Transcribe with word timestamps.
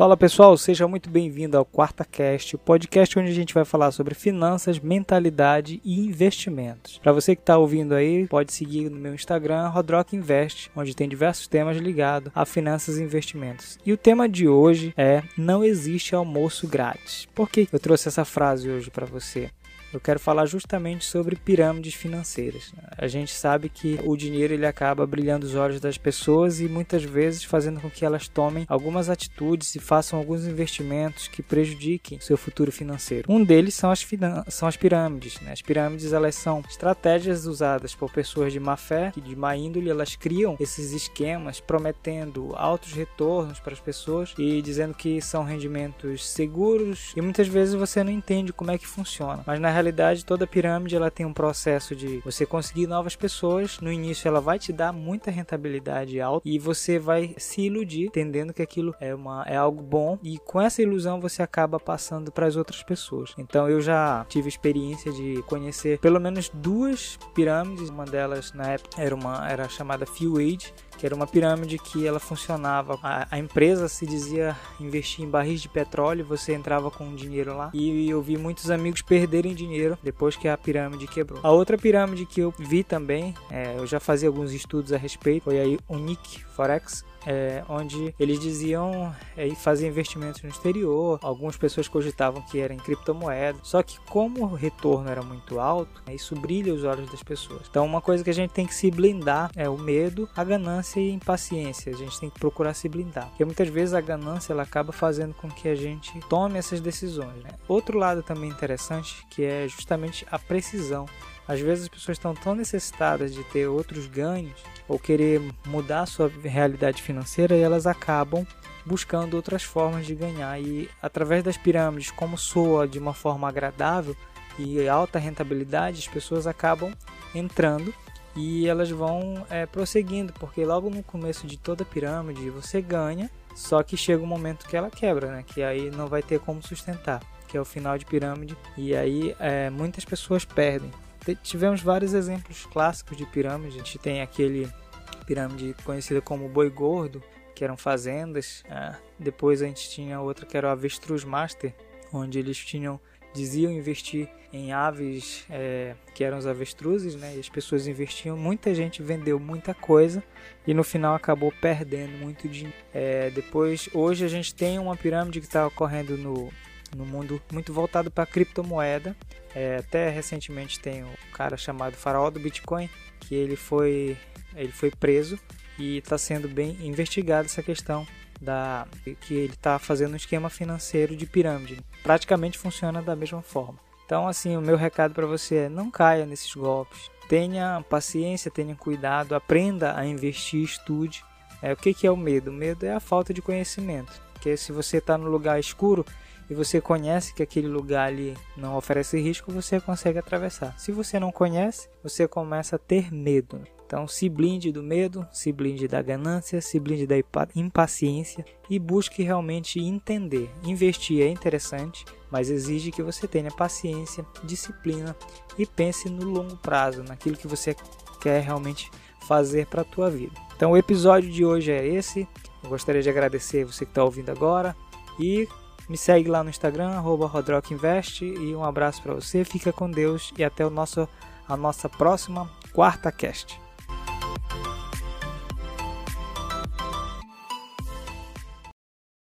Fala 0.00 0.16
pessoal, 0.16 0.56
seja 0.56 0.88
muito 0.88 1.10
bem-vindo 1.10 1.58
ao 1.58 1.64
Quarta 1.66 2.06
Cast, 2.06 2.56
o 2.56 2.58
podcast 2.58 3.18
onde 3.18 3.30
a 3.30 3.34
gente 3.34 3.52
vai 3.52 3.66
falar 3.66 3.90
sobre 3.90 4.14
finanças, 4.14 4.78
mentalidade 4.78 5.78
e 5.84 6.00
investimentos. 6.00 6.96
Para 6.96 7.12
você 7.12 7.36
que 7.36 7.42
está 7.42 7.58
ouvindo 7.58 7.94
aí, 7.94 8.26
pode 8.26 8.50
seguir 8.50 8.88
no 8.88 8.96
meu 8.96 9.14
Instagram, 9.14 9.68
Rodrock 9.68 10.16
Invest, 10.16 10.70
onde 10.74 10.96
tem 10.96 11.06
diversos 11.06 11.46
temas 11.46 11.76
ligados 11.76 12.32
a 12.34 12.46
finanças 12.46 12.96
e 12.96 13.02
investimentos. 13.02 13.78
E 13.84 13.92
o 13.92 13.96
tema 13.98 14.26
de 14.26 14.48
hoje 14.48 14.94
é 14.96 15.22
não 15.36 15.62
existe 15.62 16.14
almoço 16.14 16.66
grátis. 16.66 17.28
Por 17.34 17.50
que 17.50 17.68
eu 17.70 17.78
trouxe 17.78 18.08
essa 18.08 18.24
frase 18.24 18.70
hoje 18.70 18.90
para 18.90 19.04
você? 19.04 19.50
Eu 19.92 20.00
quero 20.00 20.20
falar 20.20 20.46
justamente 20.46 21.04
sobre 21.04 21.36
pirâmides 21.36 21.94
financeiras. 21.94 22.72
A 22.96 23.06
gente 23.06 23.32
sabe 23.32 23.68
que 23.68 23.98
o 24.04 24.16
dinheiro 24.16 24.54
ele 24.54 24.66
acaba 24.66 25.06
brilhando 25.06 25.46
os 25.46 25.54
olhos 25.54 25.80
das 25.80 25.98
pessoas 25.98 26.60
e 26.60 26.68
muitas 26.68 27.02
vezes 27.02 27.44
fazendo 27.44 27.80
com 27.80 27.90
que 27.90 28.04
elas 28.04 28.28
tomem 28.28 28.64
algumas 28.68 29.08
atitudes 29.08 29.74
e 29.74 29.80
façam 29.80 30.18
alguns 30.18 30.46
investimentos 30.46 31.28
que 31.28 31.42
prejudiquem 31.42 32.20
seu 32.20 32.36
futuro 32.36 32.70
financeiro. 32.70 33.30
Um 33.32 33.42
deles 33.42 33.74
são 33.74 33.90
as, 33.90 34.06
são 34.48 34.68
as 34.68 34.76
pirâmides. 34.76 35.40
Né? 35.40 35.52
As 35.52 35.62
pirâmides 35.62 36.12
elas 36.12 36.34
são 36.34 36.62
estratégias 36.68 37.46
usadas 37.46 37.94
por 37.94 38.12
pessoas 38.12 38.52
de 38.52 38.60
má 38.60 38.76
fé, 38.76 39.10
que 39.12 39.20
de 39.20 39.34
má 39.34 39.56
índole, 39.56 39.90
elas 39.90 40.16
criam 40.16 40.56
esses 40.60 40.92
esquemas 40.92 41.60
prometendo 41.60 42.52
altos 42.56 42.92
retornos 42.92 43.58
para 43.58 43.72
as 43.72 43.80
pessoas 43.80 44.34
e 44.38 44.62
dizendo 44.62 44.94
que 44.94 45.20
são 45.20 45.44
rendimentos 45.44 46.28
seguros 46.28 47.12
e 47.16 47.20
muitas 47.20 47.48
vezes 47.48 47.74
você 47.74 48.04
não 48.04 48.12
entende 48.12 48.52
como 48.52 48.70
é 48.70 48.78
que 48.78 48.86
funciona. 48.86 49.42
Mas 49.46 49.60
na 49.60 49.70
realidade, 49.80 50.24
toda 50.24 50.46
pirâmide 50.46 50.94
ela 50.94 51.10
tem 51.10 51.26
um 51.26 51.32
processo 51.32 51.96
de 51.96 52.18
você 52.18 52.46
conseguir 52.46 52.86
novas 52.86 53.16
pessoas. 53.16 53.80
No 53.80 53.90
início, 53.90 54.28
ela 54.28 54.40
vai 54.40 54.58
te 54.58 54.72
dar 54.72 54.92
muita 54.92 55.30
rentabilidade 55.30 56.20
alta 56.20 56.48
e 56.48 56.58
você 56.58 56.98
vai 56.98 57.34
se 57.38 57.62
iludir, 57.62 58.06
entendendo 58.06 58.52
que 58.52 58.62
aquilo 58.62 58.94
é, 59.00 59.14
uma, 59.14 59.44
é 59.46 59.56
algo 59.56 59.82
bom. 59.82 60.18
E 60.22 60.38
com 60.38 60.60
essa 60.60 60.82
ilusão, 60.82 61.20
você 61.20 61.42
acaba 61.42 61.80
passando 61.80 62.30
para 62.30 62.46
as 62.46 62.56
outras 62.56 62.82
pessoas. 62.82 63.34
Então, 63.38 63.68
eu 63.68 63.80
já 63.80 64.24
tive 64.28 64.48
experiência 64.48 65.12
de 65.12 65.42
conhecer 65.42 65.98
pelo 65.98 66.20
menos 66.20 66.50
duas 66.52 67.18
pirâmides. 67.34 67.88
Uma 67.88 68.04
delas, 68.04 68.52
na 68.52 68.72
época, 68.72 69.00
era, 69.00 69.14
uma, 69.14 69.50
era 69.50 69.68
chamada 69.68 70.06
Fuel 70.06 70.36
Age 70.36 70.72
que 71.00 71.06
era 71.06 71.14
uma 71.14 71.26
pirâmide 71.26 71.78
que 71.78 72.06
ela 72.06 72.20
funcionava. 72.20 72.98
A, 73.02 73.26
a, 73.30 73.38
empresa 73.38 73.88
se 73.88 74.04
dizia 74.04 74.54
investir 74.78 75.24
em 75.24 75.28
barris 75.28 75.62
de 75.62 75.68
petróleo, 75.68 76.26
você 76.26 76.52
entrava 76.52 76.90
com 76.90 77.14
dinheiro 77.14 77.56
lá. 77.56 77.70
E 77.72 78.08
eu 78.10 78.20
vi 78.20 78.36
muitos 78.36 78.70
amigos 78.70 79.00
perderem 79.00 79.54
dinheiro 79.54 79.98
depois 80.02 80.36
que 80.36 80.46
a 80.46 80.58
pirâmide 80.58 81.06
quebrou. 81.06 81.40
A 81.42 81.50
outra 81.50 81.78
pirâmide 81.78 82.26
que 82.26 82.40
eu 82.40 82.52
vi 82.58 82.84
também, 82.84 83.34
é, 83.50 83.76
eu 83.78 83.86
já 83.86 83.98
fazia 83.98 84.28
alguns 84.28 84.52
estudos 84.52 84.92
a 84.92 84.98
respeito, 84.98 85.44
foi 85.44 85.58
a 85.58 85.78
Unique 85.88 86.44
Forex, 86.44 87.02
é, 87.26 87.62
onde 87.68 88.14
eles 88.18 88.38
diziam 88.40 89.14
é, 89.36 89.48
fazer 89.54 89.88
investimentos 89.88 90.42
no 90.42 90.48
exterior. 90.48 91.18
Algumas 91.22 91.56
pessoas 91.56 91.88
cogitavam 91.88 92.42
que 92.42 92.58
era 92.58 92.72
em 92.72 92.78
criptomoeda. 92.78 93.58
Só 93.62 93.82
que 93.82 93.98
como 94.08 94.44
o 94.44 94.54
retorno 94.54 95.10
era 95.10 95.22
muito 95.22 95.60
alto, 95.60 96.02
né, 96.06 96.14
isso 96.14 96.34
brilha 96.34 96.72
os 96.72 96.84
olhos 96.84 97.10
das 97.10 97.22
pessoas. 97.22 97.62
Então 97.68 97.84
uma 97.84 98.00
coisa 98.00 98.24
que 98.24 98.30
a 98.30 98.34
gente 98.34 98.50
tem 98.50 98.66
que 98.66 98.74
se 98.74 98.90
blindar 98.90 99.50
é 99.56 99.68
o 99.68 99.78
medo, 99.78 100.28
a 100.36 100.44
ganância 100.44 101.00
e 101.00 101.10
a 101.10 101.14
impaciência. 101.14 101.92
A 101.92 101.96
gente 101.96 102.18
tem 102.18 102.30
que 102.30 102.38
procurar 102.38 102.74
se 102.74 102.88
blindar. 102.88 103.28
Porque 103.28 103.44
muitas 103.44 103.68
vezes 103.68 103.94
a 103.94 104.00
ganância 104.00 104.52
ela 104.52 104.62
acaba 104.62 104.92
fazendo 104.92 105.34
com 105.34 105.48
que 105.48 105.68
a 105.68 105.74
gente 105.74 106.18
tome 106.28 106.58
essas 106.58 106.80
decisões. 106.80 107.42
Né? 107.42 107.50
Outro 107.68 107.98
lado 107.98 108.22
também 108.22 108.50
interessante 108.50 109.26
que 109.30 109.44
é 109.44 109.66
justamente 109.68 110.26
a 110.30 110.38
precisão. 110.38 111.06
Às 111.46 111.60
vezes 111.60 111.84
as 111.84 111.88
pessoas 111.88 112.16
estão 112.16 112.34
tão 112.34 112.54
necessitadas 112.54 113.34
de 113.34 113.42
ter 113.44 113.66
outros 113.66 114.06
ganhos 114.06 114.62
ou 114.88 114.98
querer 114.98 115.40
mudar 115.66 116.02
a 116.02 116.06
sua 116.06 116.30
realidade 116.42 117.02
financeira 117.02 117.56
e 117.56 117.60
elas 117.60 117.86
acabam 117.86 118.46
buscando 118.84 119.34
outras 119.34 119.62
formas 119.62 120.06
de 120.06 120.14
ganhar. 120.14 120.60
E 120.60 120.88
através 121.02 121.42
das 121.42 121.56
pirâmides, 121.56 122.10
como 122.10 122.38
soa 122.38 122.86
de 122.86 122.98
uma 122.98 123.14
forma 123.14 123.48
agradável 123.48 124.16
e 124.58 124.88
alta 124.88 125.18
rentabilidade, 125.18 125.98
as 125.98 126.08
pessoas 126.08 126.46
acabam 126.46 126.92
entrando 127.34 127.94
e 128.36 128.68
elas 128.68 128.90
vão 128.90 129.44
é, 129.50 129.66
prosseguindo, 129.66 130.32
porque 130.34 130.64
logo 130.64 130.88
no 130.90 131.02
começo 131.02 131.46
de 131.46 131.56
toda 131.56 131.84
pirâmide 131.84 132.50
você 132.50 132.80
ganha, 132.80 133.30
só 133.54 133.82
que 133.82 133.96
chega 133.96 134.22
um 134.22 134.26
momento 134.26 134.66
que 134.66 134.76
ela 134.76 134.90
quebra, 134.90 135.32
né? 135.32 135.44
que 135.46 135.62
aí 135.62 135.90
não 135.90 136.06
vai 136.06 136.22
ter 136.22 136.38
como 136.40 136.62
sustentar, 136.62 137.20
que 137.48 137.56
é 137.56 137.60
o 137.60 137.64
final 137.64 137.98
de 137.98 138.04
pirâmide, 138.04 138.56
e 138.76 138.94
aí 138.94 139.34
é, 139.38 139.68
muitas 139.70 140.04
pessoas 140.04 140.44
perdem 140.44 140.90
tivemos 141.42 141.80
vários 141.80 142.14
exemplos 142.14 142.66
clássicos 142.66 143.16
de 143.16 143.26
pirâmide. 143.26 143.76
A 143.76 143.78
gente 143.78 143.98
tem 143.98 144.22
aquele 144.22 144.70
pirâmide 145.26 145.74
conhecida 145.84 146.20
como 146.20 146.48
boi 146.48 146.70
gordo, 146.70 147.22
que 147.54 147.64
eram 147.64 147.76
fazendas. 147.76 148.64
É. 148.68 148.94
Depois 149.18 149.62
a 149.62 149.66
gente 149.66 149.90
tinha 149.90 150.20
outra 150.20 150.46
que 150.46 150.56
era 150.56 150.68
o 150.68 150.70
avestruz 150.70 151.24
master, 151.24 151.74
onde 152.12 152.38
eles 152.38 152.58
tinham 152.58 153.00
diziam 153.32 153.70
investir 153.70 154.28
em 154.52 154.72
aves 154.72 155.44
é, 155.48 155.94
que 156.14 156.24
eram 156.24 156.38
os 156.38 156.46
avestruzes, 156.46 157.14
né? 157.14 157.36
E 157.36 157.38
as 157.38 157.48
pessoas 157.48 157.86
investiam, 157.86 158.36
muita 158.36 158.74
gente 158.74 159.02
vendeu 159.02 159.38
muita 159.38 159.72
coisa 159.72 160.22
e 160.66 160.74
no 160.74 160.82
final 160.82 161.14
acabou 161.14 161.52
perdendo 161.60 162.18
muito 162.18 162.48
dinheiro. 162.48 162.76
É, 162.92 163.30
depois, 163.30 163.88
hoje 163.94 164.24
a 164.24 164.28
gente 164.28 164.54
tem 164.54 164.78
uma 164.78 164.96
pirâmide 164.96 165.40
que 165.40 165.46
está 165.46 165.66
ocorrendo 165.66 166.16
no 166.16 166.50
no 166.96 167.04
mundo 167.04 167.40
muito 167.52 167.72
voltado 167.72 168.10
para 168.10 168.26
criptomoeda. 168.26 169.16
É, 169.54 169.76
até 169.76 170.08
recentemente 170.08 170.78
tem 170.78 171.04
um 171.04 171.14
cara 171.32 171.56
chamado 171.56 171.96
Faraó 171.96 172.30
do 172.30 172.38
Bitcoin 172.38 172.88
que 173.18 173.34
ele 173.34 173.56
foi 173.56 174.16
ele 174.54 174.72
foi 174.72 174.90
preso 174.90 175.38
e 175.78 175.98
está 175.98 176.18
sendo 176.18 176.48
bem 176.48 176.76
investigado 176.80 177.46
essa 177.46 177.62
questão 177.62 178.06
da 178.40 178.86
que 179.20 179.34
ele 179.34 179.52
está 179.52 179.78
fazendo 179.78 180.14
um 180.14 180.16
esquema 180.16 180.48
financeiro 180.48 181.14
de 181.14 181.26
pirâmide. 181.26 181.78
Praticamente 182.02 182.58
funciona 182.58 183.02
da 183.02 183.14
mesma 183.14 183.42
forma. 183.42 183.78
Então, 184.06 184.26
assim, 184.26 184.56
o 184.56 184.60
meu 184.60 184.76
recado 184.76 185.14
para 185.14 185.26
você 185.26 185.56
é 185.56 185.68
não 185.68 185.90
caia 185.90 186.26
nesses 186.26 186.52
golpes. 186.54 187.10
Tenha 187.28 187.84
paciência, 187.88 188.50
tenha 188.50 188.74
cuidado, 188.74 189.36
aprenda 189.36 189.96
a 189.96 190.04
investir, 190.04 190.64
estude. 190.64 191.22
É, 191.62 191.72
o 191.72 191.76
que, 191.76 191.94
que 191.94 192.06
é 192.06 192.10
o 192.10 192.16
medo? 192.16 192.50
O 192.50 192.54
medo 192.54 192.84
é 192.84 192.92
a 192.92 192.98
falta 192.98 193.32
de 193.32 193.40
conhecimento. 193.40 194.20
Porque 194.40 194.56
se 194.56 194.72
você 194.72 194.96
está 194.96 195.18
no 195.18 195.28
lugar 195.28 195.60
escuro, 195.60 196.02
e 196.48 196.54
você 196.54 196.80
conhece 196.80 197.34
que 197.34 197.42
aquele 197.42 197.68
lugar 197.68 198.08
ali 198.08 198.34
não 198.56 198.74
oferece 198.74 199.20
risco, 199.20 199.52
você 199.52 199.78
consegue 199.78 200.18
atravessar. 200.18 200.76
Se 200.78 200.90
você 200.90 201.20
não 201.20 201.30
conhece, 201.30 201.88
você 202.02 202.26
começa 202.26 202.74
a 202.74 202.78
ter 202.78 203.12
medo. 203.12 203.62
Então, 203.86 204.08
se 204.08 204.28
blinde 204.28 204.72
do 204.72 204.82
medo, 204.82 205.28
se 205.30 205.52
blinde 205.52 205.86
da 205.86 206.00
ganância, 206.00 206.60
se 206.60 206.80
blinde 206.80 207.06
da 207.06 207.14
impaciência 207.54 208.44
e 208.68 208.78
busque 208.78 209.22
realmente 209.22 209.78
entender. 209.78 210.50
Investir 210.64 211.22
é 211.22 211.28
interessante, 211.28 212.04
mas 212.30 212.50
exige 212.50 212.90
que 212.90 213.02
você 213.02 213.28
tenha 213.28 213.50
paciência, 213.52 214.24
disciplina 214.42 215.14
e 215.58 215.66
pense 215.66 216.08
no 216.08 216.24
longo 216.24 216.56
prazo, 216.56 217.04
naquilo 217.04 217.36
que 217.36 217.46
você 217.46 217.76
quer 218.20 218.40
realmente 218.40 218.90
fazer 219.28 219.66
para 219.66 219.82
a 219.82 219.84
tua 219.84 220.10
vida. 220.10 220.34
Então, 220.56 220.72
o 220.72 220.76
episódio 220.76 221.30
de 221.30 221.44
hoje 221.44 221.70
é 221.70 221.86
esse. 221.86 222.26
Gostaria 222.70 223.02
de 223.02 223.10
agradecer 223.10 223.64
você 223.64 223.84
que 223.84 223.90
está 223.90 224.04
ouvindo 224.04 224.30
agora 224.30 224.76
e 225.18 225.48
me 225.88 225.96
segue 225.96 226.28
lá 226.28 226.44
no 226.44 226.50
Instagram, 226.50 227.00
RodrockInvest 227.00 228.22
e 228.22 228.54
um 228.54 228.64
abraço 228.64 229.02
para 229.02 229.12
você, 229.12 229.44
fica 229.44 229.72
com 229.72 229.90
Deus 229.90 230.32
e 230.38 230.44
até 230.44 230.64
o 230.64 230.70
nosso, 230.70 231.08
a 231.48 231.56
nossa 231.56 231.88
próxima 231.88 232.48
quarta 232.72 233.10
cast. 233.10 233.60